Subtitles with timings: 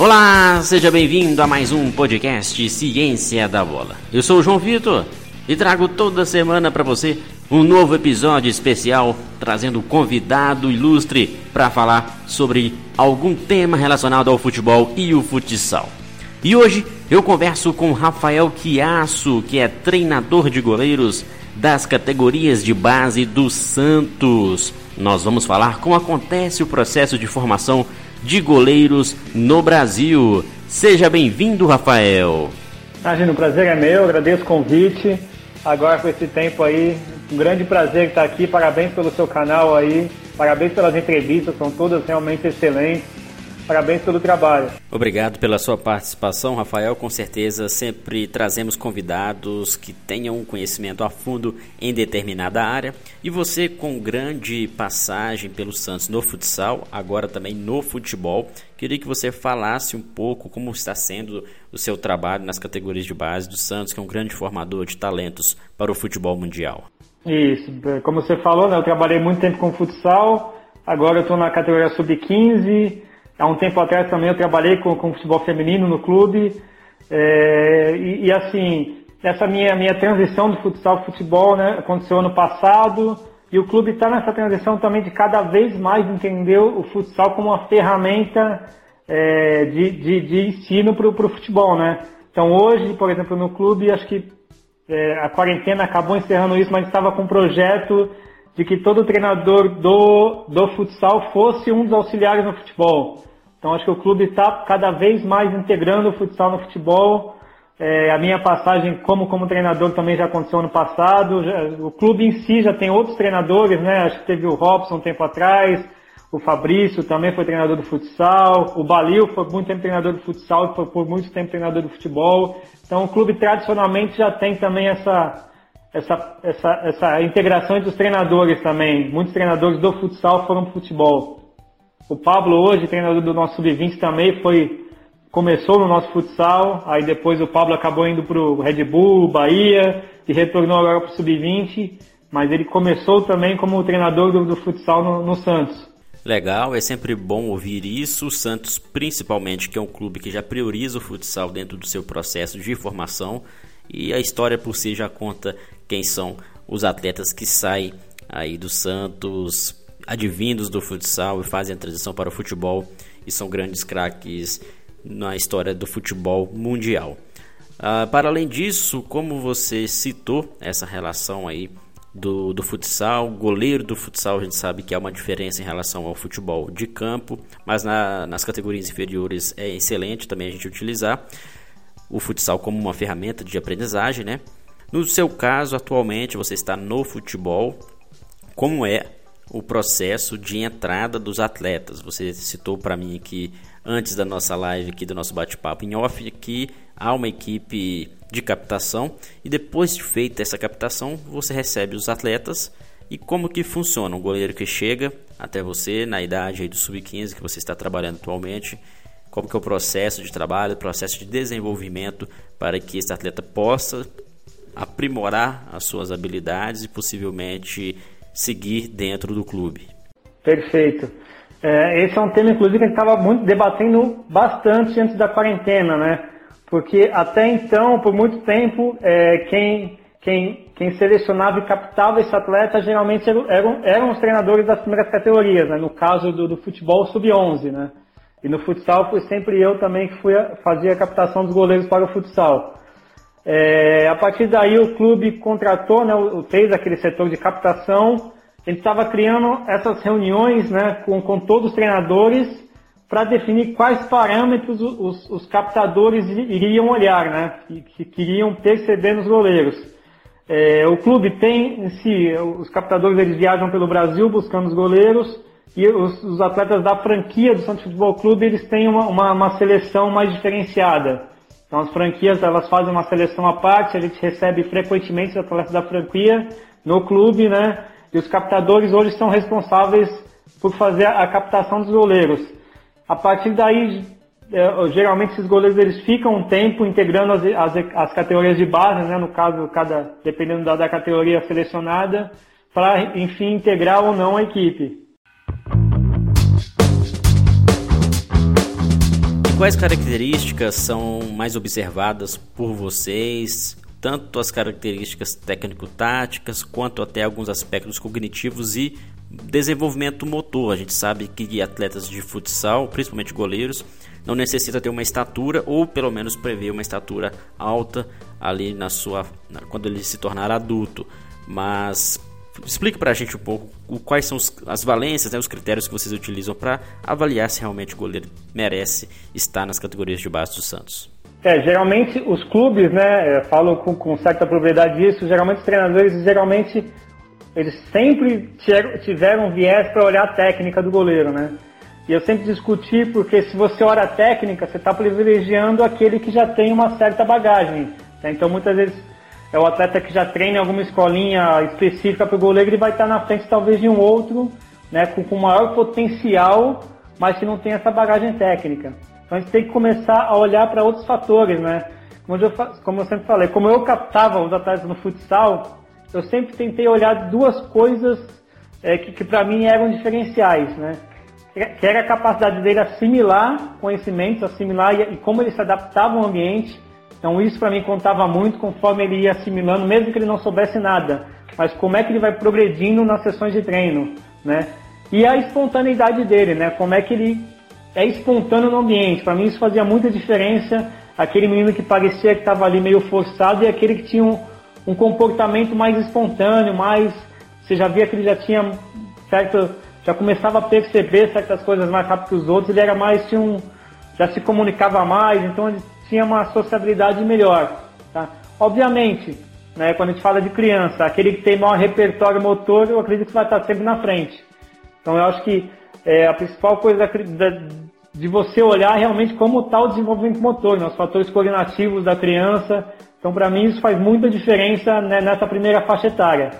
[0.00, 3.96] Olá, seja bem-vindo a mais um podcast Ciência da Bola.
[4.10, 5.04] Eu sou o João Vitor
[5.46, 7.18] e trago toda semana para você
[7.50, 14.94] um novo episódio especial trazendo convidado ilustre para falar sobre algum tema relacionado ao futebol
[14.96, 15.90] e o futsal.
[16.42, 22.72] E hoje eu converso com Rafael Chiasso, que é treinador de goleiros das categorias de
[22.72, 24.72] base do Santos.
[24.96, 27.84] Nós vamos falar como acontece o processo de formação
[28.22, 30.44] de goleiros no Brasil.
[30.68, 32.50] Seja bem-vindo, Rafael.
[33.00, 35.18] Imagina, o prazer é meu, agradeço o convite.
[35.64, 36.96] Agora com esse tempo aí,
[37.30, 38.46] um grande prazer estar aqui.
[38.46, 43.19] Parabéns pelo seu canal aí, parabéns pelas entrevistas, são todas realmente excelentes.
[43.70, 44.68] Parabéns pelo trabalho.
[44.90, 46.96] Obrigado pela sua participação, Rafael.
[46.96, 52.92] Com certeza sempre trazemos convidados que tenham um conhecimento a fundo em determinada área.
[53.22, 59.06] E você, com grande passagem pelo Santos no futsal, agora também no futebol, queria que
[59.06, 63.56] você falasse um pouco como está sendo o seu trabalho nas categorias de base do
[63.56, 66.86] Santos, que é um grande formador de talentos para o futebol mundial.
[67.24, 71.52] Isso, como você falou, né, eu trabalhei muito tempo com futsal, agora eu estou na
[71.52, 73.08] categoria sub-15
[73.40, 76.60] Há um tempo atrás também eu trabalhei com, com futebol feminino no clube.
[77.10, 82.34] É, e, e, assim, essa minha, minha transição do futsal para futebol né, aconteceu ano
[82.34, 83.16] passado.
[83.50, 87.48] E o clube está nessa transição também de cada vez mais entender o futsal como
[87.48, 88.60] uma ferramenta
[89.08, 91.98] é, de, de, de, ensino para o futebol, né?
[92.30, 94.30] Então hoje, por exemplo, no clube, acho que
[94.86, 98.10] é, a quarentena acabou encerrando isso, mas estava com um projeto
[98.54, 103.29] de que todo treinador do, do futsal fosse um dos auxiliares no futebol.
[103.60, 107.36] Então acho que o clube está cada vez mais integrando o futsal no futebol.
[107.78, 111.44] É, a minha passagem como, como treinador também já aconteceu ano passado.
[111.44, 114.04] Já, o clube em si já tem outros treinadores, né?
[114.04, 115.86] Acho que teve o Robson um tempo atrás,
[116.32, 120.74] o Fabrício também foi treinador do futsal, o Balil foi muito tempo treinador do futsal,
[120.74, 122.62] foi por muito tempo treinador do futebol.
[122.86, 125.50] Então o clube tradicionalmente já tem também essa,
[125.92, 129.10] essa, essa, essa integração entre os treinadores também.
[129.10, 131.39] Muitos treinadores do futsal foram para o futebol.
[132.08, 134.88] O Pablo hoje, treinador do nosso sub-20 também, foi
[135.30, 140.04] começou no nosso futsal, aí depois o Pablo acabou indo para o Red Bull, Bahia,
[140.26, 141.98] e retornou agora para o sub-20,
[142.30, 145.88] mas ele começou também como treinador do, do futsal no, no Santos.
[146.24, 148.26] Legal, é sempre bom ouvir isso.
[148.26, 152.02] O Santos, principalmente, que é um clube que já prioriza o futsal dentro do seu
[152.02, 153.42] processo de formação,
[153.92, 155.56] e a história por si já conta
[155.88, 156.36] quem são
[156.68, 157.92] os atletas que saem
[158.28, 159.72] aí do Santos
[160.10, 162.84] advindos do futsal e fazem a transição para o futebol
[163.24, 164.60] e são grandes craques
[165.04, 167.16] na história do futebol mundial.
[167.78, 171.70] Uh, para além disso, como você citou essa relação aí
[172.12, 176.04] do, do futsal, goleiro do futsal a gente sabe que há uma diferença em relação
[176.04, 181.24] ao futebol de campo, mas na, nas categorias inferiores é excelente também a gente utilizar
[182.10, 184.40] o futsal como uma ferramenta de aprendizagem, né?
[184.90, 187.78] No seu caso, atualmente você está no futebol,
[188.56, 189.19] como é
[189.50, 192.00] o processo de entrada dos atletas.
[192.00, 193.52] Você citou para mim que
[193.84, 198.40] antes da nossa live aqui do nosso bate-papo em off que há uma equipe de
[198.40, 202.70] captação e depois de feita essa captação você recebe os atletas.
[203.10, 204.14] E como que funciona?
[204.14, 208.78] O goleiro que chega até você na idade do sub-15 que você está trabalhando atualmente.
[209.32, 213.42] Como que é o processo de trabalho, o processo de desenvolvimento para que esse atleta
[213.42, 214.06] possa
[214.76, 217.96] aprimorar as suas habilidades e possivelmente
[218.32, 219.88] seguir dentro do clube.
[220.42, 221.10] Perfeito.
[221.62, 225.28] É, esse é um tema, inclusive, que a gente estava muito debatendo bastante antes da
[225.28, 226.30] quarentena, né?
[226.66, 232.80] Porque até então, por muito tempo, é, quem, quem, quem selecionava e captava esse atleta
[232.80, 235.76] geralmente eram, eram os treinadores das primeiras categorias, né?
[235.76, 237.90] No caso do, do futebol sub-11, né?
[238.42, 241.86] E no futsal foi sempre eu também que fui a, fazia a captação dos goleiros
[241.88, 242.79] para o futsal.
[243.44, 246.14] É, a partir daí o clube contratou, né,
[246.48, 248.32] fez aquele setor de captação.
[248.66, 252.68] Ele estava criando essas reuniões né, com, com todos os treinadores
[253.08, 259.26] para definir quais parâmetros os, os, captadores iriam olhar, né, que, que queriam perceber nos
[259.26, 259.74] goleiros.
[260.48, 265.40] É, o clube tem em si, os captadores eles viajam pelo Brasil buscando os goleiros
[265.76, 269.50] e os, os atletas da franquia do Santos Futebol Clube eles têm uma, uma, uma
[269.58, 271.29] seleção mais diferenciada.
[271.70, 275.70] Então as franquias elas fazem uma seleção à parte, a gente recebe frequentemente os atletas
[275.70, 276.48] da franquia
[276.84, 277.84] no clube, né?
[278.12, 280.08] E os captadores hoje são responsáveis
[280.60, 282.40] por fazer a captação dos goleiros.
[283.08, 284.04] A partir daí,
[284.52, 289.08] é, geralmente esses goleiros eles ficam um tempo integrando as, as, as categorias de base,
[289.08, 289.16] né?
[289.16, 292.32] No caso, cada dependendo da, da categoria selecionada,
[292.74, 294.98] para enfim integrar ou não a equipe.
[299.60, 303.76] Quais características são mais observadas por vocês?
[304.00, 308.96] Tanto as características técnico-táticas, quanto até alguns aspectos cognitivos e
[309.30, 310.72] desenvolvimento motor.
[310.72, 313.84] A gente sabe que atletas de futsal, principalmente goleiros,
[314.24, 318.08] não necessita ter uma estatura ou pelo menos prever uma estatura alta
[318.40, 319.26] ali na sua
[319.68, 321.06] quando ele se tornar adulto.
[321.46, 322.18] Mas
[322.64, 323.68] explique para a gente um pouco
[324.04, 327.94] quais são os, as valências, né, os critérios que vocês utilizam para avaliar se realmente
[327.94, 331.10] o goleiro merece estar nas categorias de base do Santos.
[331.42, 336.84] É, geralmente os clubes, né, falam com, com certa propriedade disso, geralmente os treinadores, geralmente
[337.56, 338.50] eles sempre
[339.04, 341.50] tiveram viés para olhar a técnica do goleiro, né?
[342.08, 346.30] E eu sempre discuti porque se você olha a técnica, você está privilegiando aquele que
[346.30, 347.92] já tem uma certa bagagem.
[348.22, 348.32] Né?
[348.32, 348.94] Então muitas vezes
[349.52, 352.90] é o atleta que já treina em alguma escolinha específica para o goleiro, ele vai
[352.90, 354.50] estar na frente talvez de um outro,
[354.92, 356.84] né, com, com maior potencial,
[357.18, 358.94] mas que não tem essa bagagem técnica.
[359.26, 361.84] Então a gente tem que começar a olhar para outros fatores, né?
[362.26, 362.52] Como eu,
[362.84, 365.78] como eu sempre falei, como eu captava os atletas no futsal,
[366.12, 368.18] eu sempre tentei olhar duas coisas
[368.82, 370.92] é, que, que para mim eram diferenciais, né?
[371.52, 376.26] Que era a capacidade dele assimilar conhecimentos, assimilar e, e como ele se adaptava ao
[376.26, 376.80] ambiente.
[377.20, 380.80] Então isso para mim contava muito conforme ele ia assimilando, mesmo que ele não soubesse
[380.80, 381.26] nada.
[381.56, 384.14] Mas como é que ele vai progredindo nas sessões de treino,
[384.44, 384.66] né?
[385.12, 386.70] E a espontaneidade dele, né?
[386.70, 387.44] Como é que ele
[387.94, 389.22] é espontâneo no ambiente.
[389.22, 390.90] Para mim isso fazia muita diferença.
[391.16, 394.38] Aquele menino que parecia que estava ali meio forçado e aquele que tinha um,
[394.86, 397.12] um comportamento mais espontâneo, mais
[397.62, 398.70] você já via que ele já tinha
[399.28, 399.70] certo,
[400.04, 403.40] já começava a perceber certas coisas mais rápido que os outros, ele era mais tinha
[403.40, 403.58] um,
[404.18, 405.78] já se comunicava mais, então ele
[406.10, 407.80] tinha uma sociabilidade melhor,
[408.12, 408.28] tá?
[408.58, 409.38] Obviamente,
[409.74, 413.28] né, quando a gente fala de criança, aquele que tem maior repertório motor, eu acredito
[413.28, 414.44] que vai estar sempre na frente.
[415.00, 415.70] Então eu acho que
[416.04, 417.46] é, a principal coisa da,
[418.12, 422.92] de você olhar realmente como está o desenvolvimento motor, né, os fatores coordenativos da criança,
[423.20, 426.50] então, para mim, isso faz muita diferença né, nessa primeira faixa etária.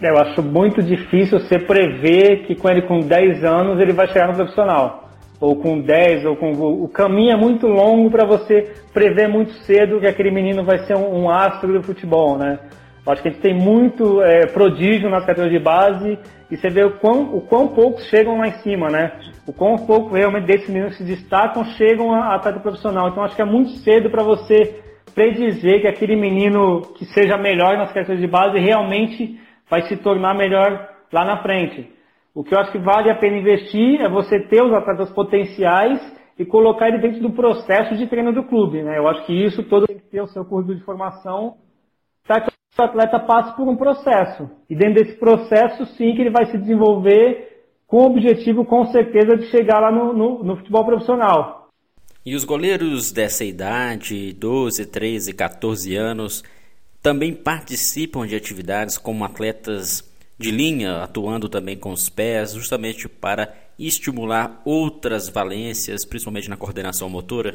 [0.00, 4.28] Eu acho muito difícil você prever que com ele com 10 anos ele vai chegar
[4.28, 5.05] no profissional.
[5.40, 6.52] Ou com 10, ou com.
[6.52, 10.96] O caminho é muito longo para você prever muito cedo que aquele menino vai ser
[10.96, 12.58] um, um astro do futebol, né?
[13.06, 16.18] Eu acho que a gente tem muito é, prodígio nas categorias de base
[16.50, 19.12] e você vê o quão, o quão poucos chegam lá em cima, né?
[19.46, 23.08] O quão pouco realmente desses meninos se destacam chegam a atleta profissional.
[23.08, 24.80] Então acho que é muito cedo para você
[25.14, 29.40] predizer que aquele menino que seja melhor nas categorias de base realmente
[29.70, 31.95] vai se tornar melhor lá na frente.
[32.36, 35.98] O que eu acho que vale a pena investir é você ter os atletas potenciais
[36.38, 38.82] e colocar ele dentro do processo de treino do clube.
[38.82, 38.98] Né?
[38.98, 41.56] Eu acho que isso todo tem que ter o seu curso de formação
[42.28, 44.50] para que o atleta passe por um processo.
[44.68, 49.34] E dentro desse processo, sim, que ele vai se desenvolver com o objetivo, com certeza,
[49.34, 51.70] de chegar lá no, no, no futebol profissional.
[52.24, 56.44] E os goleiros dessa idade, 12, 13, 14 anos,
[57.02, 60.02] também participam de atividades como atletas
[60.38, 63.48] de linha, atuando também com os pés, justamente para
[63.78, 67.54] estimular outras valências, principalmente na coordenação motora?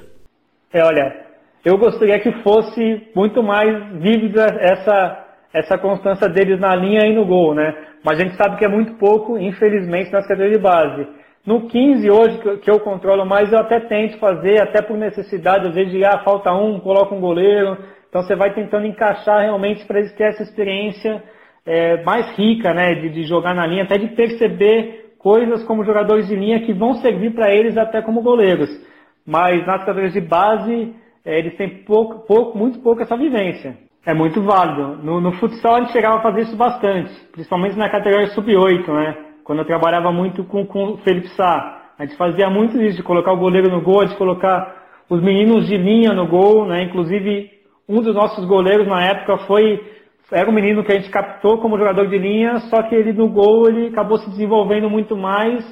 [0.73, 1.25] É, olha,
[1.63, 7.25] eu gostaria que fosse muito mais vívida essa, essa constância deles na linha e no
[7.25, 7.75] gol, né?
[8.03, 11.07] Mas a gente sabe que é muito pouco, infelizmente, nas categorias de base.
[11.45, 15.75] No 15 hoje, que eu controlo mais, eu até tento fazer, até por necessidade, às
[15.75, 17.77] vezes de, ah, falta um, coloca um goleiro.
[18.09, 21.23] Então você vai tentando encaixar realmente para eles terem essa experiência
[21.65, 26.27] é, mais rica, né, de, de, jogar na linha, até de perceber coisas como jogadores
[26.27, 28.69] de linha que vão servir para eles até como goleiros.
[29.25, 33.77] Mas nas categorias de base, é, eles têm pouco, pouco, muito pouco essa vivência.
[34.03, 34.97] É muito válido.
[35.03, 39.31] No, no futsal a gente chegava a fazer isso bastante, principalmente na categoria sub-8, né?
[39.43, 41.91] quando eu trabalhava muito com, com o Felipe Sá.
[41.97, 45.67] A gente fazia muito isso, de colocar o goleiro no gol, de colocar os meninos
[45.67, 46.83] de linha no gol, né?
[46.83, 47.49] Inclusive,
[47.87, 49.79] um dos nossos goleiros na época foi
[50.31, 53.27] era um menino que a gente captou como jogador de linha, só que ele no
[53.27, 55.63] gol ele acabou se desenvolvendo muito mais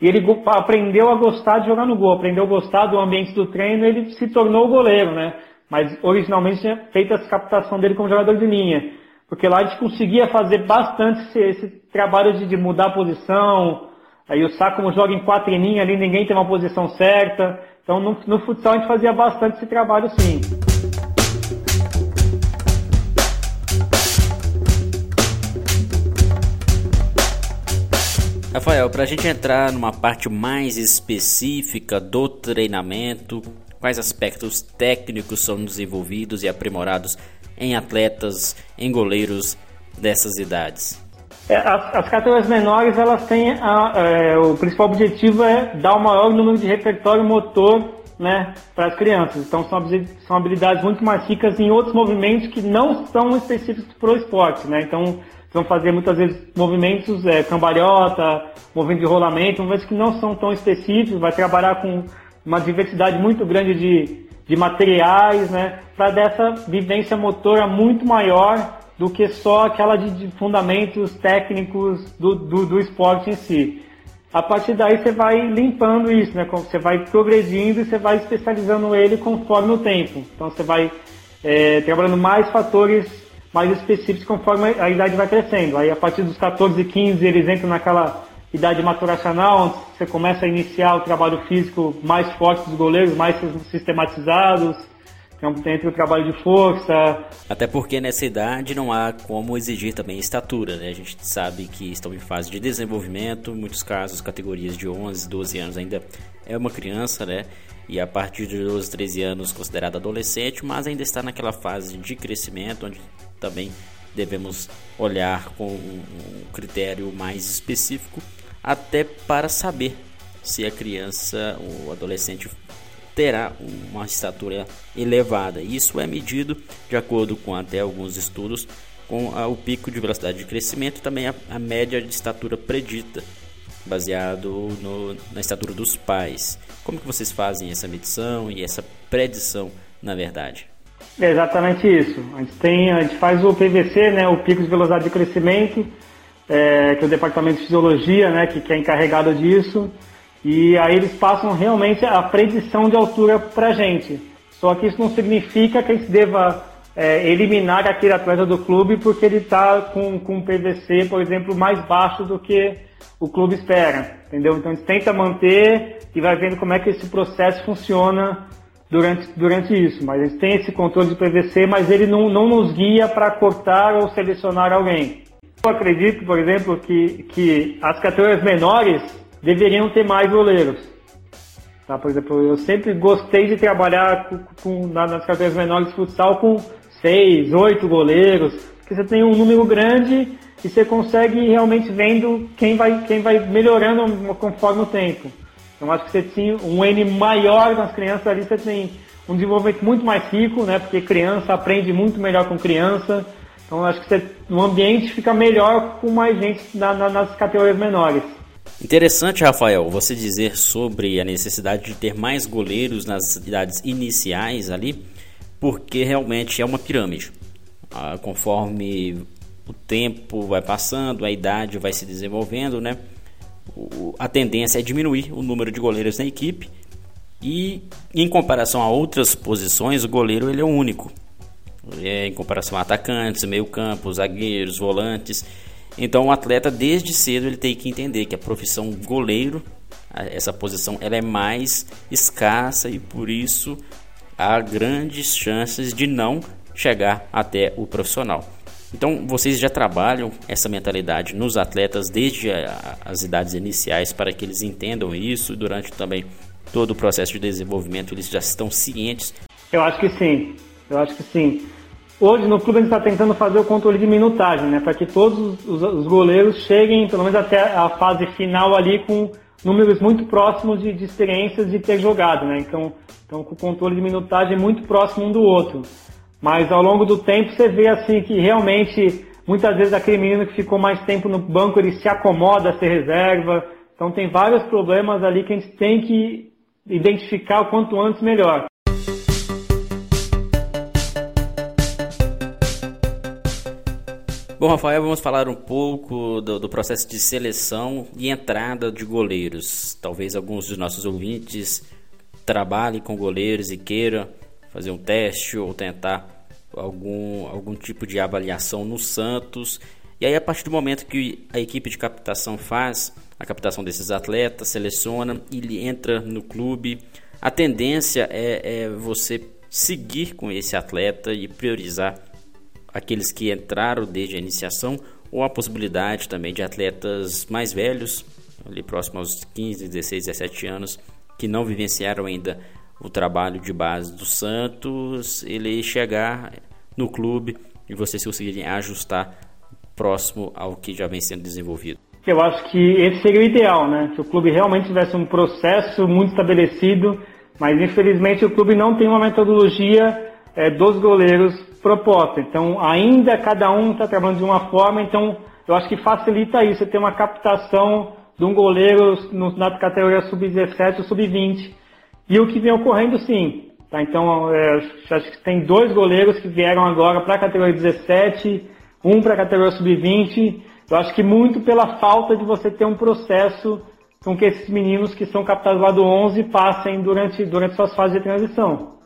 [0.00, 3.46] e ele aprendeu a gostar de jogar no gol, aprendeu a gostar do ambiente do
[3.46, 5.34] treino, ele se tornou goleiro, né?
[5.70, 8.92] Mas originalmente tinha feito essa captação dele como jogador de linha.
[9.28, 13.88] Porque lá a gente conseguia fazer bastante esse, esse trabalho de, de, mudar a posição.
[14.28, 17.60] Aí o Sá, como joga em quatro linhas ali, ninguém tem uma posição certa.
[17.82, 20.67] Então no, no futsal a gente fazia bastante esse trabalho sim.
[28.58, 33.40] Rafael, para a gente entrar numa parte mais específica do treinamento,
[33.78, 37.16] quais aspectos técnicos são desenvolvidos e aprimorados
[37.56, 39.56] em atletas, em goleiros
[39.96, 41.00] dessas idades?
[41.48, 46.02] É, as, as, categorias menores, elas têm a, é, o principal objetivo é dar o
[46.02, 47.88] maior número de repertório motor
[48.18, 49.36] né, para as crianças.
[49.36, 49.88] Então são,
[50.26, 54.66] são habilidades muito mais ricas em outros movimentos que não são específicos para o esporte,
[54.66, 54.80] né?
[54.82, 55.20] Então
[55.52, 60.52] vão fazer muitas vezes movimentos é, cambalhota, movimento de rolamento, movimentos que não são tão
[60.52, 62.04] específicos, vai trabalhar com
[62.44, 65.80] uma diversidade muito grande de, de materiais, né?
[65.96, 72.66] Para dessa vivência motora muito maior do que só aquela de, fundamentos técnicos do, do,
[72.66, 73.82] do esporte em si.
[74.32, 76.46] A partir daí você vai limpando isso, né?
[76.50, 80.18] Você vai progredindo e você vai especializando ele conforme o tempo.
[80.34, 80.90] Então você vai
[81.42, 85.76] é, trabalhando mais fatores mais específicos conforme a idade vai crescendo.
[85.76, 90.48] Aí a partir dos 14, 15 eles entram naquela idade maturacional, onde você começa a
[90.48, 93.36] iniciar o trabalho físico mais forte dos goleiros, mais
[93.70, 94.76] sistematizados
[95.40, 97.24] entre o trabalho de força.
[97.48, 100.88] Até porque nessa idade não há como exigir também estatura, né?
[100.88, 105.28] A gente sabe que estão em fase de desenvolvimento, em muitos casos, categorias de 11,
[105.28, 106.02] 12 anos ainda
[106.44, 107.44] é uma criança, né?
[107.88, 112.86] E a partir 12, 13 anos considerado adolescente, mas ainda está naquela fase de crescimento,
[112.86, 113.00] onde
[113.40, 113.72] também
[114.14, 114.68] devemos
[114.98, 116.02] olhar com um
[116.52, 118.20] critério mais específico,
[118.62, 119.96] até para saber
[120.42, 122.48] se a criança ou adolescente
[123.14, 124.66] terá uma estatura
[124.96, 125.60] elevada.
[125.60, 126.56] Isso é medido
[126.88, 128.66] de acordo com até alguns estudos
[129.08, 133.24] com o pico de velocidade de crescimento e também a, a média de estatura predita,
[133.86, 136.58] baseado no, na estatura dos pais.
[136.84, 140.68] Como que vocês fazem essa medição e essa predição, na verdade?
[141.20, 142.22] É exatamente isso.
[142.34, 145.84] A gente, tem, a gente faz o PVC, né, o pico de velocidade de crescimento,
[146.48, 149.90] é, que é o departamento de fisiologia, né, que, que é encarregado disso.
[150.44, 154.20] E aí eles passam realmente a predição de altura para a gente.
[154.52, 158.96] Só que isso não significa que a gente deva é, eliminar aquele atleta do clube
[158.96, 162.76] porque ele está com, com um PVC, por exemplo, mais baixo do que
[163.18, 164.18] o clube espera.
[164.28, 164.56] Entendeu?
[164.56, 168.46] Então a gente tenta manter e vai vendo como é que esse processo funciona
[168.90, 170.04] durante, durante isso.
[170.04, 173.94] Mas gente tem esse controle de PVC, mas ele não, não nos guia para cortar
[173.94, 175.22] ou selecionar alguém.
[175.64, 179.02] Eu acredito, por exemplo, que, que as categorias menores
[179.42, 180.78] deveriam ter mais goleiros.
[181.86, 181.98] Tá?
[181.98, 186.56] Por exemplo, eu sempre gostei de trabalhar com, com, nas categorias menores de futsal com
[187.00, 192.76] seis, oito goleiros, porque você tem um número grande e você consegue realmente vendo quem
[192.76, 195.30] vai, quem vai melhorando conforme o tempo.
[195.78, 198.90] Então acho que você tinha um N maior nas crianças ali, você tem
[199.28, 200.78] um desenvolvimento muito mais rico, né?
[200.80, 203.24] Porque criança aprende muito melhor com criança.
[203.64, 208.22] Então acho que você, ambiente fica melhor com mais gente na, na, nas categorias menores.
[208.82, 215.04] Interessante, Rafael, você dizer sobre a necessidade de ter mais goleiros nas idades iniciais ali,
[215.60, 217.32] porque realmente é uma pirâmide.
[217.90, 219.26] Ah, conforme
[219.66, 222.96] o tempo vai passando, a idade vai se desenvolvendo, né?
[224.18, 226.68] A tendência é diminuir o número de goleiros na equipe
[227.42, 227.82] e
[228.14, 231.12] em comparação a outras posições, o goleiro ele é o único.
[232.02, 235.44] É, em comparação a atacantes, meio-campo, zagueiros, volantes,
[235.96, 239.62] então o atleta desde cedo ele tem que entender que a profissão goleiro,
[240.14, 243.78] essa posição ela é mais escassa e por isso
[244.36, 246.40] há grandes chances de não
[246.74, 248.48] chegar até o profissional.
[248.94, 252.50] Então vocês já trabalham essa mentalidade nos atletas desde
[253.04, 256.24] as idades iniciais para que eles entendam isso e durante também
[256.72, 259.34] todo o processo de desenvolvimento eles já estão cientes?
[259.72, 260.56] Eu acho que sim.
[260.88, 261.66] Eu acho que sim.
[262.20, 264.80] Hoje no clube a gente está tentando fazer o controle de minutagem, né?
[264.80, 269.30] Para que todos os, os, goleiros cheguem, pelo menos até a fase final ali, com
[269.64, 272.58] números muito próximos de, de experiências de ter jogado, né?
[272.58, 272.92] Então,
[273.24, 275.82] então com o controle de minutagem muito próximo um do outro.
[276.40, 280.54] Mas ao longo do tempo você vê assim que realmente muitas vezes aquele menino que
[280.54, 283.64] ficou mais tempo no banco ele se acomoda a ser reserva.
[283.94, 286.52] Então tem vários problemas ali que a gente tem que
[286.86, 288.66] identificar o quanto antes melhor.
[294.60, 299.94] Bom, Rafael, vamos falar um pouco do, do, processo de seleção e entrada de goleiros.
[300.00, 301.82] Talvez alguns dos nossos ouvintes
[302.44, 304.26] trabalhem com goleiros e queiram
[304.70, 309.80] fazer um teste ou tentar algum, algum tipo de avaliação no Santos.
[310.20, 314.10] E aí, a partir do momento que a equipe de captação faz a captação desses
[314.10, 316.98] atletas, seleciona, ele entra no clube,
[317.40, 322.18] a tendência é, é você seguir com esse atleta e priorizar
[322.92, 324.98] aqueles que entraram desde a iniciação
[325.30, 328.24] ou a possibilidade também de atletas mais velhos,
[328.66, 330.98] ali próximo aos 15, 16, 17 anos,
[331.38, 332.58] que não vivenciaram ainda
[333.00, 336.52] o trabalho de base do Santos, ele chegar
[336.96, 337.56] no clube
[337.88, 339.34] e vocês conseguirem ajustar
[339.96, 342.00] próximo ao que já vem sendo desenvolvido.
[342.26, 344.12] Eu acho que esse seria o ideal, né?
[344.14, 347.18] Que o clube realmente tivesse um processo muito estabelecido
[347.58, 352.40] Mas infelizmente o clube não tem uma metodologia é, dos goleiros proposta.
[352.40, 355.36] Então ainda cada um está trabalhando de uma forma, então
[355.66, 360.98] eu acho que facilita isso, ter uma captação de um goleiro no, na categoria sub-17
[360.98, 361.74] ou sub-20.
[362.28, 363.70] E o que vem ocorrendo sim.
[363.90, 364.02] Tá?
[364.02, 364.76] Então é,
[365.10, 368.64] acho que tem dois goleiros que vieram agora para a categoria 17,
[369.04, 370.60] um para a categoria sub-20.
[370.90, 373.82] Eu acho que muito pela falta de você ter um processo
[374.24, 378.16] com que esses meninos que são captados lá do 11 passem durante, durante suas fases
[378.16, 378.98] de transição.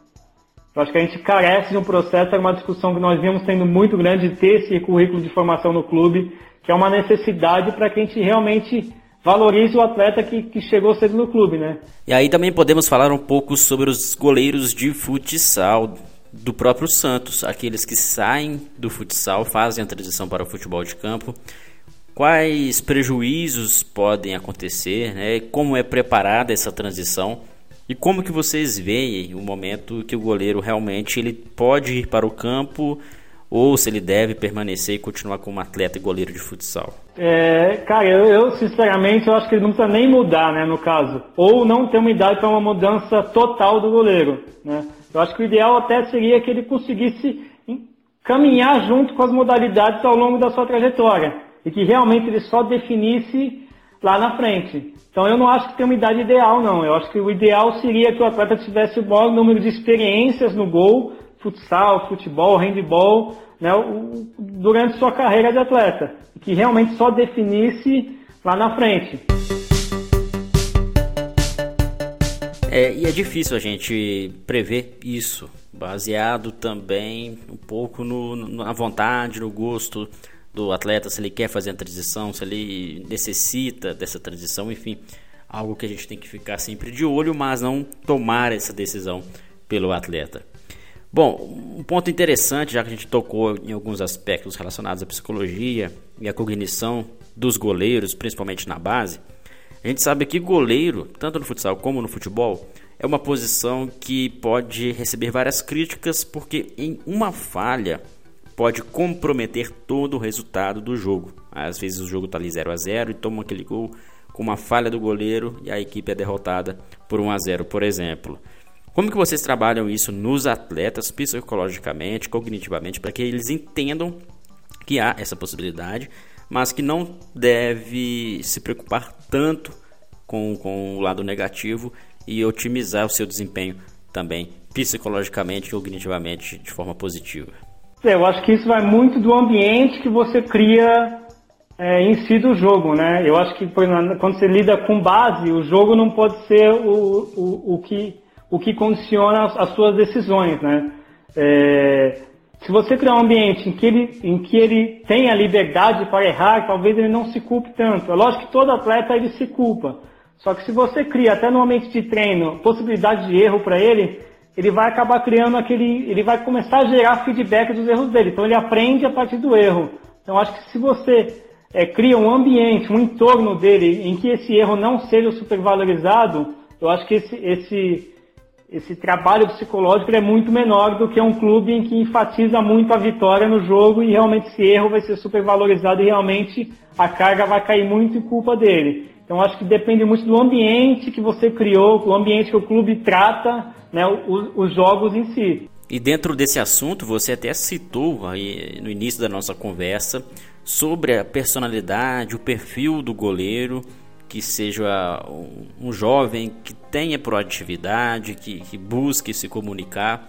[0.74, 3.42] Eu acho que a gente carece de um processo, é uma discussão que nós vimos
[3.42, 7.72] tendo muito grande de ter esse currículo de formação no clube, que é uma necessidade
[7.72, 8.90] para que a gente realmente
[9.24, 11.78] valorize o atleta que, que chegou cedo no clube, né?
[12.06, 15.94] E aí também podemos falar um pouco sobre os goleiros de futsal
[16.32, 20.96] do próprio Santos, aqueles que saem do futsal, fazem a transição para o futebol de
[20.96, 21.34] campo
[22.14, 25.40] quais prejuízos podem acontecer, né?
[25.40, 27.40] como é preparada essa transição
[27.88, 32.26] e como que vocês veem o momento que o goleiro realmente ele pode ir para
[32.26, 32.98] o campo
[33.54, 36.94] ou se ele deve permanecer e continuar como atleta e goleiro de futsal?
[37.18, 40.78] É, cara, eu, eu, sinceramente eu acho que ele não precisa nem mudar, né, no
[40.78, 44.88] caso, ou não ter uma idade para uma mudança total do goleiro, né?
[45.12, 47.44] Eu acho que o ideal até seria que ele conseguisse
[48.24, 51.34] caminhar junto com as modalidades ao longo da sua trajetória
[51.66, 53.68] e que realmente ele só definisse
[54.02, 54.94] lá na frente.
[55.10, 56.82] Então eu não acho que tem uma idade ideal, não.
[56.82, 60.54] Eu acho que o ideal seria que o atleta tivesse o maior número de experiências
[60.54, 63.70] no gol, futsal, futebol, handball, né,
[64.38, 66.14] durante sua carreira de atleta.
[66.40, 69.20] Que realmente só definisse lá na frente.
[72.70, 79.40] É, e é difícil a gente prever isso, baseado também um pouco no, na vontade,
[79.40, 80.08] no gosto
[80.54, 84.98] do atleta, se ele quer fazer a transição, se ele necessita dessa transição, enfim,
[85.48, 89.22] algo que a gente tem que ficar sempre de olho, mas não tomar essa decisão
[89.68, 90.42] pelo atleta.
[91.14, 95.92] Bom, um ponto interessante, já que a gente tocou em alguns aspectos relacionados à psicologia
[96.18, 97.04] e à cognição
[97.36, 99.20] dos goleiros, principalmente na base,
[99.84, 102.66] a gente sabe que goleiro, tanto no futsal como no futebol,
[102.98, 108.00] é uma posição que pode receber várias críticas porque em uma falha
[108.56, 111.34] pode comprometer todo o resultado do jogo.
[111.50, 113.90] Às vezes o jogo está ali 0 a 0 e toma aquele gol
[114.32, 117.82] com uma falha do goleiro e a equipe é derrotada por 1 a 0, por
[117.82, 118.38] exemplo.
[118.94, 124.18] Como que vocês trabalham isso nos atletas psicologicamente, cognitivamente, para que eles entendam
[124.86, 126.10] que há essa possibilidade,
[126.50, 129.72] mas que não deve se preocupar tanto
[130.26, 131.92] com, com o lado negativo
[132.26, 133.76] e otimizar o seu desempenho
[134.12, 137.52] também psicologicamente e cognitivamente de forma positiva?
[138.04, 141.22] Eu acho que isso vai muito do ambiente que você cria
[141.78, 143.22] é, em si do jogo, né?
[143.26, 147.74] Eu acho que quando você lida com base, o jogo não pode ser o, o,
[147.74, 148.16] o, que,
[148.52, 150.92] o que condiciona as, as suas decisões, né?
[151.34, 152.18] É,
[152.60, 156.26] se você criar um ambiente em que, ele, em que ele tem a liberdade para
[156.26, 158.12] errar, talvez ele não se culpe tanto.
[158.12, 160.00] É lógico que todo atleta ele se culpa.
[160.36, 164.20] Só que se você cria até no ambiente de treino possibilidade de erro para ele,
[164.54, 166.10] ele vai acabar criando aquele.
[166.10, 168.30] Ele vai começar a gerar feedback dos erros dele.
[168.30, 169.88] Então ele aprende a partir do erro.
[170.22, 174.54] Então acho que se você é, cria um ambiente, um entorno dele em que esse
[174.54, 178.11] erro não seja supervalorizado, eu acho que esse, esse,
[178.72, 182.96] esse trabalho psicológico é muito menor do que um clube em que enfatiza muito a
[182.96, 187.62] vitória no jogo e realmente esse erro vai ser supervalorizado e realmente a carga vai
[187.64, 189.10] cair muito em culpa dele.
[189.24, 192.96] Então acho que depende muito do ambiente que você criou, do ambiente que o clube
[192.96, 195.68] trata né, os, os jogos em si.
[195.90, 200.24] E dentro desse assunto, você até citou aí no início da nossa conversa
[200.64, 203.82] sobre a personalidade, o perfil do goleiro,
[204.32, 205.22] que seja
[205.78, 210.26] um jovem que tenha proatividade, que, que busque se comunicar.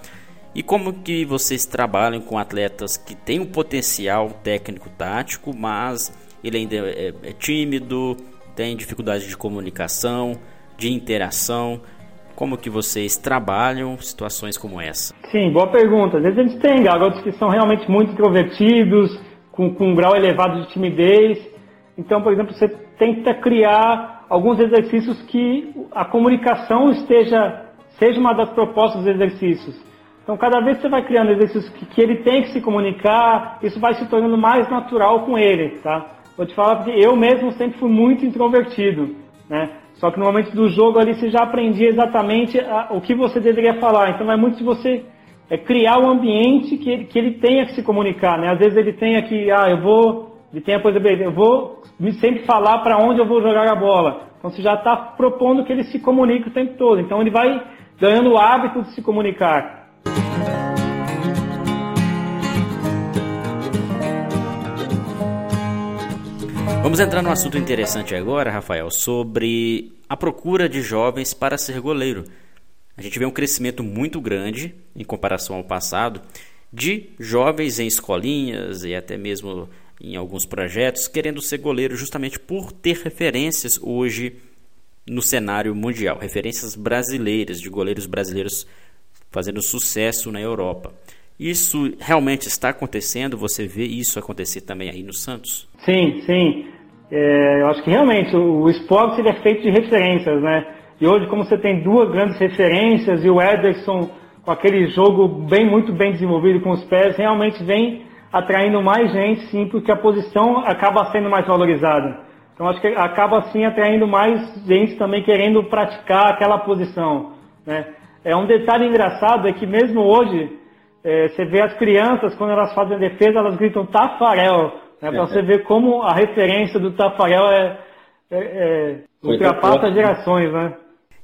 [0.53, 6.11] E como que vocês trabalham com atletas que têm um potencial técnico-tático, mas
[6.43, 8.17] ele ainda é, é tímido,
[8.57, 10.33] tem dificuldade de comunicação,
[10.77, 11.79] de interação?
[12.35, 15.15] Como que vocês trabalham situações como essa?
[15.31, 16.17] Sim, boa pergunta.
[16.17, 19.17] Às vezes a gente tem garotos que são realmente muito introvertidos,
[19.49, 21.52] com, com um grau elevado de timidez.
[21.97, 27.61] Então, por exemplo, você tenta criar alguns exercícios que a comunicação esteja
[27.99, 29.79] seja uma das propostas dos exercícios.
[30.23, 33.59] Então, cada vez que você vai criando exercícios que, que ele tem que se comunicar,
[33.61, 36.13] isso vai se tornando mais natural com ele, tá?
[36.35, 39.15] Vou te falar porque eu mesmo sempre fui muito introvertido,
[39.49, 39.69] né?
[39.95, 43.39] Só que no momento do jogo ali você já aprendia exatamente a, o que você
[43.39, 44.11] deveria falar.
[44.11, 45.05] Então é muito de você
[45.49, 48.49] é, criar um ambiente que ele, que ele tenha que se comunicar, né?
[48.49, 51.81] Às vezes ele tenha que, ah, eu vou, Ele tem a coisa, eu vou
[52.19, 54.27] sempre falar para onde eu vou jogar a bola.
[54.37, 57.01] Então você já está propondo que ele se comunique o tempo todo.
[57.01, 57.59] Então ele vai
[57.99, 59.89] ganhando o hábito de se comunicar.
[66.83, 72.25] Vamos entrar num assunto interessante agora, Rafael, sobre a procura de jovens para ser goleiro.
[72.95, 76.21] A gente vê um crescimento muito grande em comparação ao passado
[76.71, 79.67] de jovens em escolinhas e até mesmo
[80.03, 84.35] em alguns projetos querendo ser goleiro justamente por ter referências hoje
[85.07, 88.67] no cenário mundial, referências brasileiras de goleiros brasileiros
[89.31, 90.93] fazendo sucesso na Europa.
[91.39, 93.37] Isso realmente está acontecendo?
[93.37, 95.67] Você vê isso acontecer também aí no Santos?
[95.83, 96.67] Sim, sim.
[97.11, 100.65] É, eu acho que realmente o, o esporte ele é feito de referências, né?
[101.01, 104.09] E hoje, como você tem duas grandes referências e o Ederson
[104.43, 109.41] com aquele jogo bem muito bem desenvolvido com os pés, realmente vem atraindo mais gente,
[109.51, 112.17] sim, porque a posição acaba sendo mais valorizada.
[112.55, 117.33] Então acho que acaba assim atraindo mais gente também querendo praticar aquela posição.
[117.65, 117.93] Né?
[118.25, 120.59] É um detalhe engraçado é que mesmo hoje
[121.03, 124.79] é, você vê as crianças, quando elas fazem defesa, elas gritam Tafarel.
[124.99, 125.11] Né?
[125.11, 127.77] Para você ver como a referência do Tafarel é,
[128.31, 130.73] é, é ultrapassa gerações, né?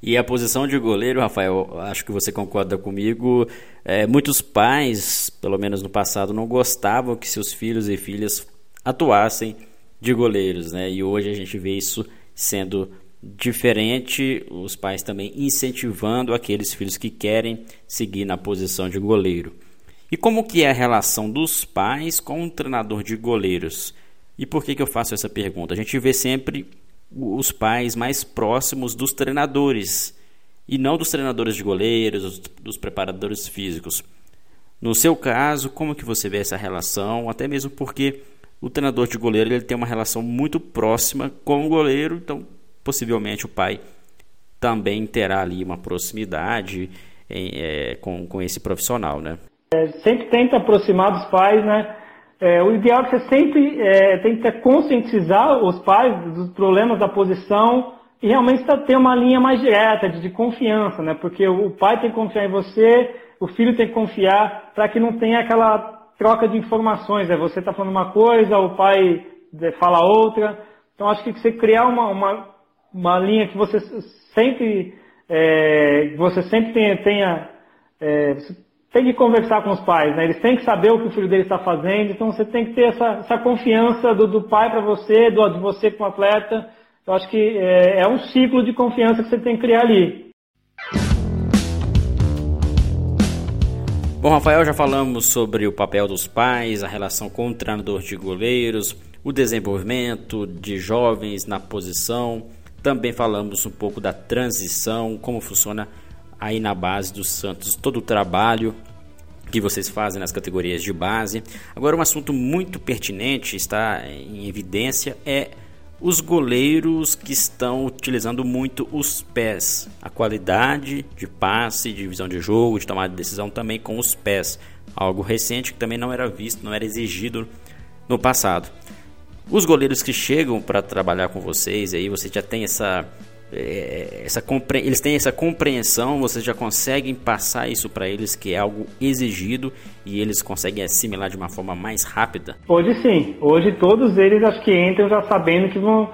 [0.01, 3.47] E a posição de goleiro, Rafael, acho que você concorda comigo.
[3.83, 8.47] É, muitos pais, pelo menos no passado, não gostavam que seus filhos e filhas
[8.83, 9.57] atuassem
[9.99, 10.89] de goleiros, né?
[10.89, 12.89] E hoje a gente vê isso sendo
[13.21, 19.53] diferente, os pais também incentivando aqueles filhos que querem seguir na posição de goleiro.
[20.09, 23.93] E como que é a relação dos pais com o treinador de goleiros?
[24.37, 25.73] E por que, que eu faço essa pergunta?
[25.73, 26.65] A gente vê sempre
[27.11, 30.17] os pais mais próximos dos treinadores
[30.67, 34.03] e não dos treinadores de goleiros, dos preparadores físicos.
[34.81, 37.29] No seu caso, como que você vê essa relação?
[37.29, 38.21] Até mesmo porque
[38.61, 42.45] o treinador de goleiro ele tem uma relação muito próxima com o goleiro, então
[42.83, 43.79] possivelmente o pai
[44.59, 46.89] também terá ali uma proximidade
[47.29, 49.37] em, é, com, com esse profissional, né?
[49.73, 51.95] É, sempre tenta aproximar dos pais, né?
[52.41, 57.09] É, o ideal é que você sempre é, tenta conscientizar os pais dos problemas da
[57.09, 61.13] posição e realmente ter uma linha mais direta, de, de confiança, né?
[61.15, 64.99] Porque o pai tem que confiar em você, o filho tem que confiar para que
[64.99, 67.27] não tenha aquela troca de informações.
[67.27, 67.35] Né?
[67.37, 69.25] Você está falando uma coisa, o pai
[69.61, 70.57] é, fala outra.
[70.95, 72.47] Então acho que você criar uma, uma,
[72.93, 73.79] uma linha que você
[74.33, 74.93] sempre
[75.29, 77.49] é, você sempre tenha, tenha
[78.01, 78.37] é,
[78.91, 80.23] tem que conversar com os pais, né?
[80.23, 82.73] Eles têm que saber o que o filho dele está fazendo, então você tem que
[82.73, 86.67] ter essa, essa confiança do, do pai para você, do, de você com o atleta.
[87.05, 90.29] Eu acho que é, é um ciclo de confiança que você tem que criar ali.
[94.21, 98.15] Bom, Rafael, já falamos sobre o papel dos pais, a relação com o treinador de
[98.17, 102.47] goleiros, o desenvolvimento de jovens na posição.
[102.81, 105.87] Também falamos um pouco da transição, como funciona
[106.39, 108.75] aí na base do Santos todo o trabalho
[109.51, 111.43] que vocês fazem nas categorias de base.
[111.75, 115.49] Agora, um assunto muito pertinente, está em evidência, é
[116.01, 122.39] os goleiros que estão utilizando muito os pés, a qualidade de passe, de visão de
[122.39, 124.57] jogo, de tomada de decisão também com os pés,
[124.95, 127.47] algo recente que também não era visto, não era exigido
[128.07, 128.71] no passado.
[129.49, 133.05] Os goleiros que chegam para trabalhar com vocês, aí você já tem essa
[133.51, 134.43] é, essa
[134.75, 139.71] eles têm essa compreensão, vocês já conseguem passar isso para eles que é algo exigido
[140.05, 142.55] e eles conseguem assimilar de uma forma mais rápida?
[142.67, 146.09] Hoje sim, hoje todos eles acho que entram já sabendo que vão,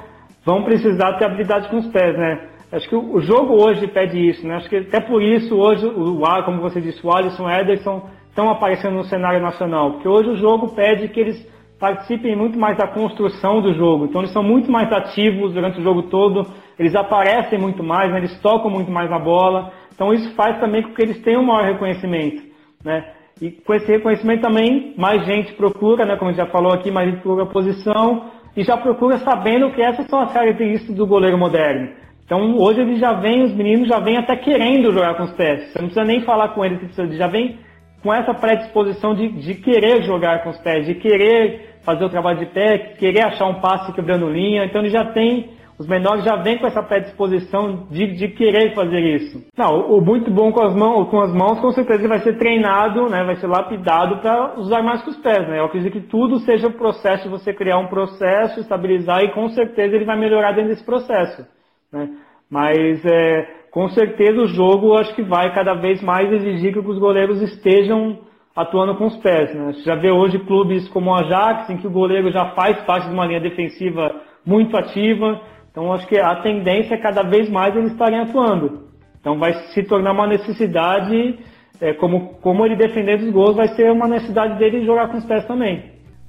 [0.46, 2.50] vão precisar ter habilidade com os pés, né?
[2.72, 4.56] Acho que o jogo hoje pede isso, né?
[4.56, 8.50] Acho que até por isso hoje o como você disse, o Alisson, o Ederson estão
[8.50, 12.88] aparecendo no cenário nacional, porque hoje o jogo pede que eles participem muito mais da
[12.88, 14.06] construção do jogo.
[14.06, 16.46] Então eles são muito mais ativos durante o jogo todo,
[16.80, 18.20] eles aparecem muito mais, né?
[18.20, 19.72] eles tocam muito mais na bola.
[19.94, 22.44] Então isso faz também com que eles tenham um maior reconhecimento,
[22.84, 23.12] né?
[23.42, 26.16] E com esse reconhecimento também mais gente procura, né?
[26.16, 29.72] Como a gente já falou aqui, mais gente procura a posição e já procura sabendo
[29.72, 31.90] que essas são as características do goleiro moderno.
[32.26, 35.72] Então hoje eles já vêm, os meninos já vêm até querendo jogar com os pés.
[35.72, 37.60] Você não precisa nem falar com eles, eles já vem
[38.06, 42.38] com essa predisposição de, de querer jogar com os pés, de querer fazer o trabalho
[42.38, 44.64] de pé, querer achar um passe quebrando linha.
[44.64, 49.00] Então ele já tem, os menores já vêm com essa predisposição de, de querer fazer
[49.00, 49.44] isso.
[49.58, 53.10] Não, o, muito bom com as mãos, com as mãos, com certeza vai ser treinado,
[53.10, 55.48] né, vai ser lapidado para usar mais com os pés.
[55.48, 55.58] Né?
[55.58, 59.50] Eu acredito que tudo seja o processo de você criar um processo, estabilizar e com
[59.50, 61.44] certeza ele vai melhorar dentro desse processo.
[61.92, 62.08] Né?
[62.52, 66.98] Mas é, com certeza o jogo acho que vai cada vez mais exigir que os
[66.98, 68.20] goleiros estejam
[68.56, 69.54] atuando com os pés.
[69.54, 69.74] Né?
[69.84, 73.14] Já vê hoje clubes como o Ajax, em que o goleiro já faz parte de
[73.14, 75.42] uma linha defensiva muito ativa.
[75.70, 78.86] Então acho que a tendência é cada vez mais eles estarem atuando.
[79.20, 81.38] Então vai se tornar uma necessidade,
[81.82, 85.26] é, como, como ele defender os gols, vai ser uma necessidade dele jogar com os
[85.26, 85.84] pés também.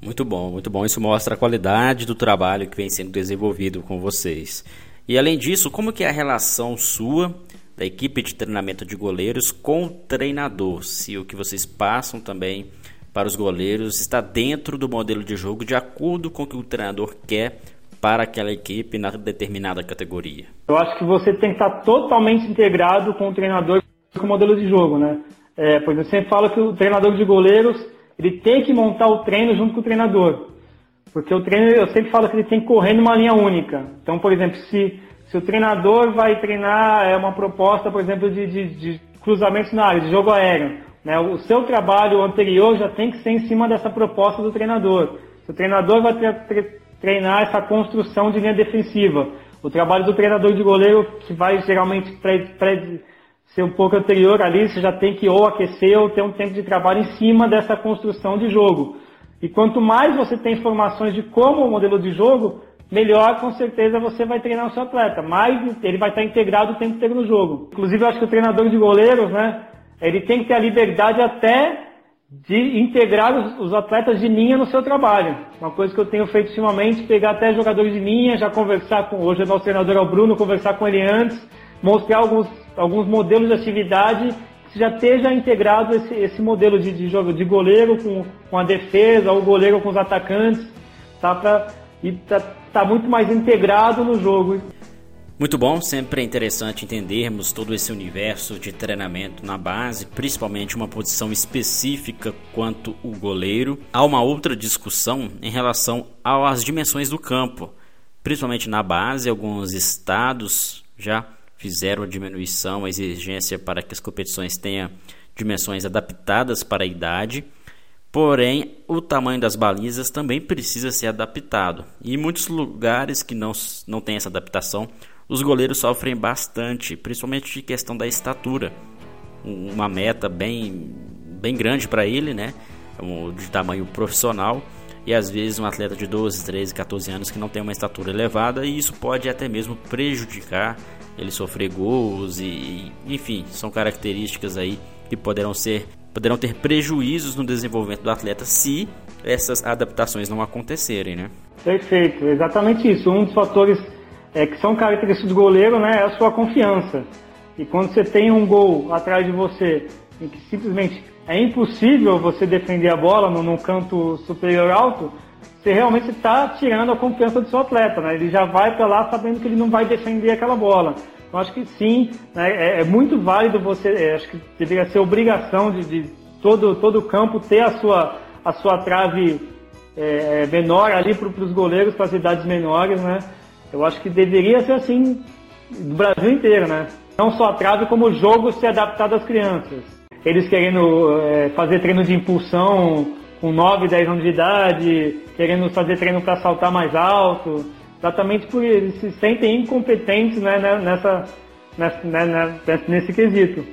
[0.05, 0.85] Muito bom, muito bom.
[0.85, 4.65] Isso mostra a qualidade do trabalho que vem sendo desenvolvido com vocês.
[5.09, 7.33] E além disso, como que é a relação sua
[7.77, 10.83] da equipe de treinamento de goleiros com o treinador?
[10.83, 12.67] Se o que vocês passam também
[13.15, 16.63] para os goleiros está dentro do modelo de jogo de acordo com o que o
[16.65, 17.61] treinador quer
[18.01, 20.47] para aquela equipe na determinada categoria?
[20.67, 23.81] Eu acho que você tem que estar totalmente integrado com o treinador
[24.19, 25.21] com o modelo de jogo, né?
[25.57, 27.77] É, pois eu sempre falo que o treinador de goleiros
[28.19, 30.49] ele tem que montar o treino junto com o treinador.
[31.17, 33.87] Porque o treino, eu sempre falo que ele tem que correr numa linha única.
[34.03, 38.47] Então, por exemplo, se, se o treinador vai treinar é uma proposta, por exemplo, de,
[38.47, 41.19] de, de cruzamentos na área, de jogo aéreo, né?
[41.19, 45.19] o seu trabalho anterior já tem que ser em cima dessa proposta do treinador.
[45.47, 46.13] Se o treinador vai
[47.01, 49.27] treinar essa construção de linha defensiva,
[49.63, 53.01] o trabalho do treinador de goleiro, que vai geralmente pre, pre,
[53.55, 56.53] ser um pouco anterior ali, você já tem que ou aquecer ou ter um tempo
[56.53, 59.06] de trabalho em cima dessa construção de jogo.
[59.43, 63.99] E quanto mais você tem informações de como o modelo de jogo, melhor com certeza
[63.99, 65.23] você vai treinar o seu atleta.
[65.23, 67.69] Mais ele vai estar integrado o tempo inteiro no jogo.
[67.73, 69.67] Inclusive, eu acho que o treinador de goleiros, né,
[70.01, 71.87] ele tem que ter a liberdade até
[72.29, 75.37] de integrar os, atletas de linha no seu trabalho.
[75.61, 79.25] Uma coisa que eu tenho feito ultimamente, pegar até jogadores de linha, já conversar com,
[79.25, 81.39] hoje o nosso treinador é o Bruno, conversar com ele antes,
[81.81, 84.35] mostrar alguns, alguns modelos de atividade
[84.77, 89.33] já esteja integrado esse, esse modelo de, de jogo de goleiro com, com a defesa,
[89.33, 90.67] ou goleiro com os atacantes,
[91.21, 91.35] tá?
[91.35, 91.69] Pra,
[92.03, 92.41] e tá,
[92.73, 94.61] tá muito mais integrado no jogo.
[95.39, 100.89] Muito bom, sempre é interessante entendermos todo esse universo de treinamento na base, principalmente uma
[100.89, 103.79] posição específica quanto o goleiro.
[103.93, 107.71] Há uma outra discussão em relação às dimensões do campo,
[108.23, 111.27] principalmente na base, alguns estados já
[111.67, 114.89] fizeram a diminuição, a exigência para que as competições tenham
[115.35, 117.45] dimensões adaptadas para a idade.
[118.13, 121.85] Porém, o tamanho das balizas também precisa ser adaptado.
[122.01, 123.51] E em muitos lugares que não,
[123.85, 124.89] não tem essa adaptação,
[125.29, 128.73] os goleiros sofrem bastante, principalmente de questão da estatura.
[129.45, 130.95] Uma meta bem,
[131.41, 132.55] bem grande para ele, né?
[133.37, 134.63] De tamanho profissional.
[135.05, 138.11] E às vezes um atleta de 12, 13, 14 anos que não tem uma estatura
[138.11, 140.77] elevada, e isso pode até mesmo prejudicar
[141.19, 147.45] ele sofrer gols e, enfim, são características aí que poderão ser poderão ter prejuízos no
[147.45, 148.89] desenvolvimento do atleta se
[149.23, 151.31] essas adaptações não acontecerem, né?
[151.63, 153.11] Perfeito, exatamente isso.
[153.11, 153.79] Um dos fatores
[154.35, 157.05] é, que são característicos do goleiro, né, é a sua confiança.
[157.59, 159.89] E quando você tem um gol atrás de você
[160.21, 165.13] em que simplesmente é impossível você defender a bola no, no canto superior alto,
[165.67, 168.15] você realmente está tirando a confiança do seu atleta, né?
[168.15, 170.95] Ele já vai para lá sabendo que ele não vai defender aquela bola.
[171.27, 172.51] Então acho que sim, né?
[172.51, 176.09] é, é, muito válido você, é, acho que deveria ser obrigação de, de
[176.41, 179.41] todo todo campo ter a sua a sua trave
[179.97, 183.19] é, é menor ali para os goleiros, para as idades menores, né?
[183.73, 185.21] Eu acho que deveria ser assim
[185.69, 186.87] do Brasil inteiro, né?
[187.19, 189.83] Não só a trave, como o jogo ser adaptado às crianças.
[190.25, 195.99] Eles querendo é, fazer treino de impulsão com 9, 10 anos de idade, querendo fazer
[195.99, 197.65] treino para saltar mais alto,
[197.99, 201.25] exatamente por eles se sentem incompetentes né, né nessa,
[201.77, 202.27] nessa, né,
[202.67, 203.65] né, nesse quesito.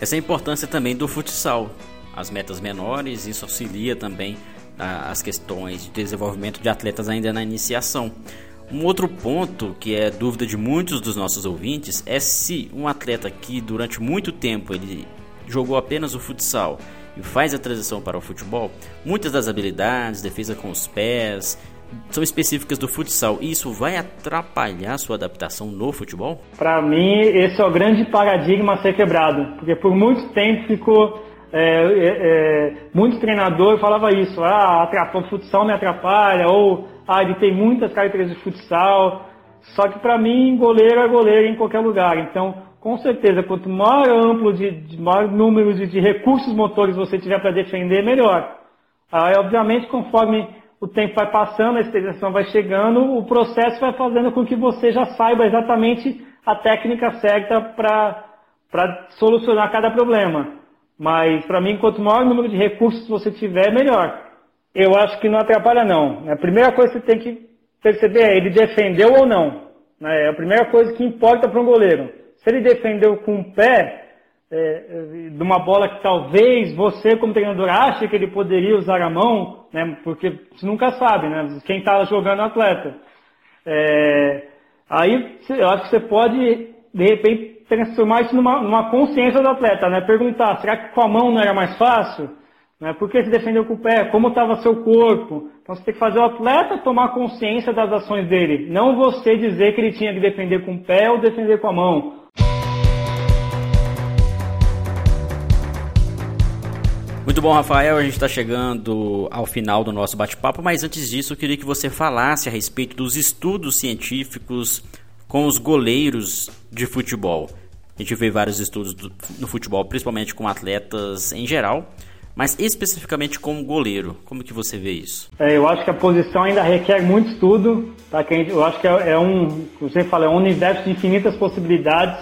[0.00, 1.70] Essa é a importância também do futsal.
[2.14, 4.36] As metas menores, isso auxilia também
[4.78, 8.12] as questões de desenvolvimento de atletas ainda na iniciação.
[8.70, 13.30] Um outro ponto que é dúvida de muitos dos nossos ouvintes é se um atleta
[13.30, 15.06] que durante muito tempo ele
[15.48, 16.78] jogou apenas o futsal
[17.18, 18.70] e faz a transição para o futebol,
[19.04, 21.58] muitas das habilidades, defesa com os pés,
[22.10, 23.38] são específicas do futsal.
[23.40, 26.40] E isso vai atrapalhar sua adaptação no futebol?
[26.56, 31.26] Para mim, esse é o grande paradigma a ser quebrado, porque por muito tempo ficou
[31.50, 37.36] é, é, é, muito treinador falava isso, ah, o futsal me atrapalha, ou ah, ele
[37.36, 39.26] tem muitas características de futsal.
[39.74, 42.18] Só que para mim, goleiro é goleiro em qualquer lugar.
[42.18, 47.18] Então, com certeza, quanto maior amplo de, de maior número de, de, recursos motores você
[47.18, 48.56] tiver para defender, melhor.
[49.10, 50.48] Aí, obviamente, conforme
[50.80, 54.92] o tempo vai passando, a experiência vai chegando, o processo vai fazendo com que você
[54.92, 60.58] já saiba exatamente a técnica certa para solucionar cada problema.
[60.98, 64.26] Mas, para mim, quanto maior número de recursos você tiver, melhor.
[64.74, 66.30] Eu acho que não atrapalha, não.
[66.30, 67.48] A primeira coisa que você tem que
[67.82, 69.68] perceber é ele defendeu ou não.
[70.00, 70.26] Né?
[70.26, 72.17] É a primeira coisa que importa para um goleiro.
[72.38, 74.08] Se ele defendeu com o pé,
[74.50, 79.10] é, de uma bola que talvez você, como treinador, ache que ele poderia usar a
[79.10, 79.98] mão, né?
[80.02, 81.60] Porque você nunca sabe, né?
[81.66, 82.94] Quem está jogando é o atleta.
[83.66, 84.48] É,
[84.88, 89.88] aí eu acho que você pode, de repente, transformar isso numa, numa consciência do atleta,
[89.90, 90.00] né?
[90.00, 92.30] Perguntar, será que com a mão não era mais fácil?
[92.80, 92.94] Né?
[92.94, 94.04] Por que você defendeu com o pé?
[94.06, 95.50] Como estava seu corpo?
[95.60, 99.74] Então você tem que fazer o atleta tomar consciência das ações dele, não você dizer
[99.74, 102.17] que ele tinha que defender com o pé ou defender com a mão.
[107.38, 107.96] Muito bom, Rafael.
[107.96, 111.64] A gente está chegando ao final do nosso bate-papo, mas antes disso, eu queria que
[111.64, 114.82] você falasse a respeito dos estudos científicos
[115.28, 117.48] com os goleiros de futebol.
[117.96, 121.94] A gente vê vários estudos do, no futebol, principalmente com atletas em geral,
[122.34, 124.16] mas especificamente com goleiro.
[124.24, 125.30] Como que você vê isso?
[125.38, 127.94] É, eu acho que a posição ainda requer muito estudo.
[128.10, 128.26] Tá?
[128.48, 132.18] Eu acho que é, é um, você fala, é um universo de infinitas possibilidades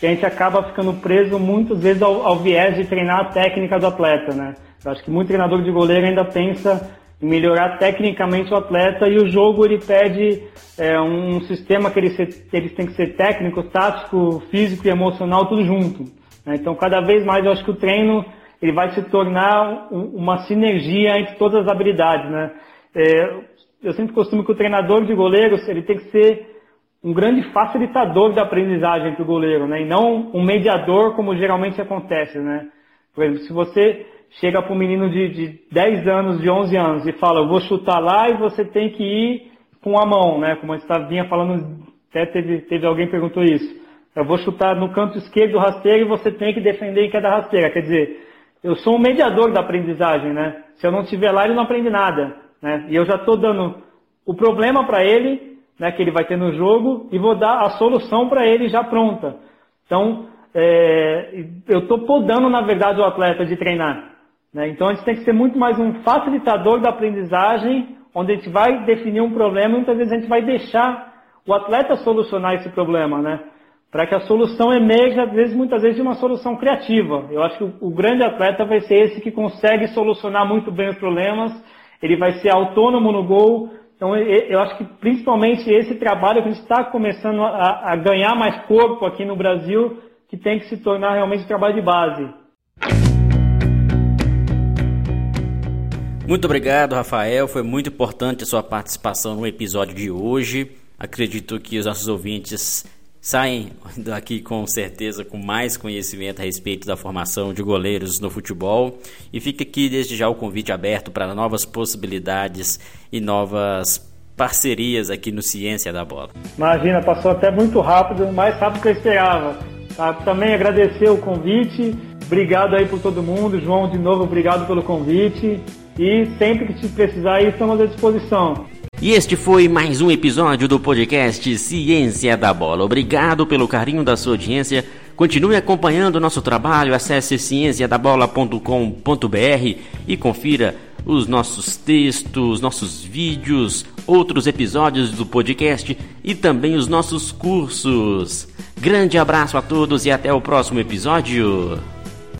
[0.00, 3.78] que a gente acaba ficando preso muitas vezes ao, ao, viés de treinar a técnica
[3.78, 4.54] do atleta, né?
[4.82, 9.18] Eu acho que muito treinador de goleiro ainda pensa em melhorar tecnicamente o atleta e
[9.18, 10.42] o jogo ele pede
[10.78, 12.18] é, um sistema que eles,
[12.50, 16.04] eles têm que ser técnico, tático, físico e emocional tudo junto.
[16.46, 16.54] Né?
[16.54, 18.24] Então cada vez mais eu acho que o treino
[18.62, 22.50] ele vai se tornar uma sinergia entre todas as habilidades, né?
[22.94, 23.34] É,
[23.82, 26.59] eu sempre costumo que o treinador de goleiros ele tem que ser
[27.02, 29.82] um grande facilitador da aprendizagem para o goleiro, né?
[29.82, 32.68] E não um mediador, como geralmente acontece, né?
[33.14, 34.06] Por exemplo, se você
[34.38, 37.60] chega para um menino de, de 10 anos, de 11 anos e fala, eu vou
[37.60, 40.56] chutar lá e você tem que ir com a mão, né?
[40.56, 41.78] Como a gente vinha falando,
[42.10, 43.80] até teve, teve alguém que perguntou isso.
[44.14, 47.30] Eu vou chutar no canto esquerdo do rasteiro e você tem que defender em cada
[47.30, 47.70] rasteira.
[47.70, 48.26] Quer dizer,
[48.62, 50.64] eu sou um mediador da aprendizagem, né?
[50.76, 52.86] Se eu não estiver lá, ele não aprende nada, né?
[52.88, 53.76] E eu já estou dando
[54.26, 55.49] o problema para ele
[55.80, 58.84] né, que ele vai ter no jogo e vou dar a solução para ele já
[58.84, 59.36] pronta.
[59.86, 64.10] Então, é, eu estou podando, na verdade, o atleta de treinar.
[64.52, 64.68] Né?
[64.68, 68.50] Então, a gente tem que ser muito mais um facilitador da aprendizagem, onde a gente
[68.50, 71.14] vai definir um problema e muitas vezes a gente vai deixar
[71.46, 73.40] o atleta solucionar esse problema, né?
[73.90, 77.26] Para que a solução emerja, às vezes, muitas vezes, de uma solução criativa.
[77.30, 80.90] Eu acho que o, o grande atleta vai ser esse que consegue solucionar muito bem
[80.90, 81.52] os problemas,
[82.02, 86.52] ele vai ser autônomo no gol, então, eu acho que principalmente esse trabalho que a
[86.52, 90.78] gente está começando a, a, ganhar mais corpo aqui no Brasil, que tem que se
[90.78, 92.26] tornar realmente um trabalho de base.
[96.26, 97.46] Muito obrigado, Rafael.
[97.46, 100.72] Foi muito importante a sua participação no episódio de hoje.
[100.98, 102.86] Acredito que os nossos ouvintes
[103.20, 108.98] saem daqui com certeza com mais conhecimento a respeito da formação de goleiros no futebol
[109.32, 112.80] e fica aqui desde já o convite aberto para novas possibilidades
[113.12, 116.30] e novas parcerias aqui no Ciência da Bola.
[116.56, 119.58] Imagina, passou até muito rápido, mais rápido que eu esperava.
[119.94, 120.14] Tá?
[120.14, 125.60] Também agradecer o convite, obrigado aí por todo mundo, João de novo, obrigado pelo convite
[125.98, 128.66] e sempre que te precisar aí estamos à disposição.
[129.02, 132.84] E este foi mais um episódio do podcast Ciência da Bola.
[132.84, 134.84] Obrigado pelo carinho da sua audiência.
[135.16, 136.94] Continue acompanhando o nosso trabalho.
[136.94, 146.76] Acesse cienciadabola.com.br e confira os nossos textos, nossos vídeos, outros episódios do podcast e também
[146.76, 148.48] os nossos cursos.
[148.78, 151.80] Grande abraço a todos e até o próximo episódio.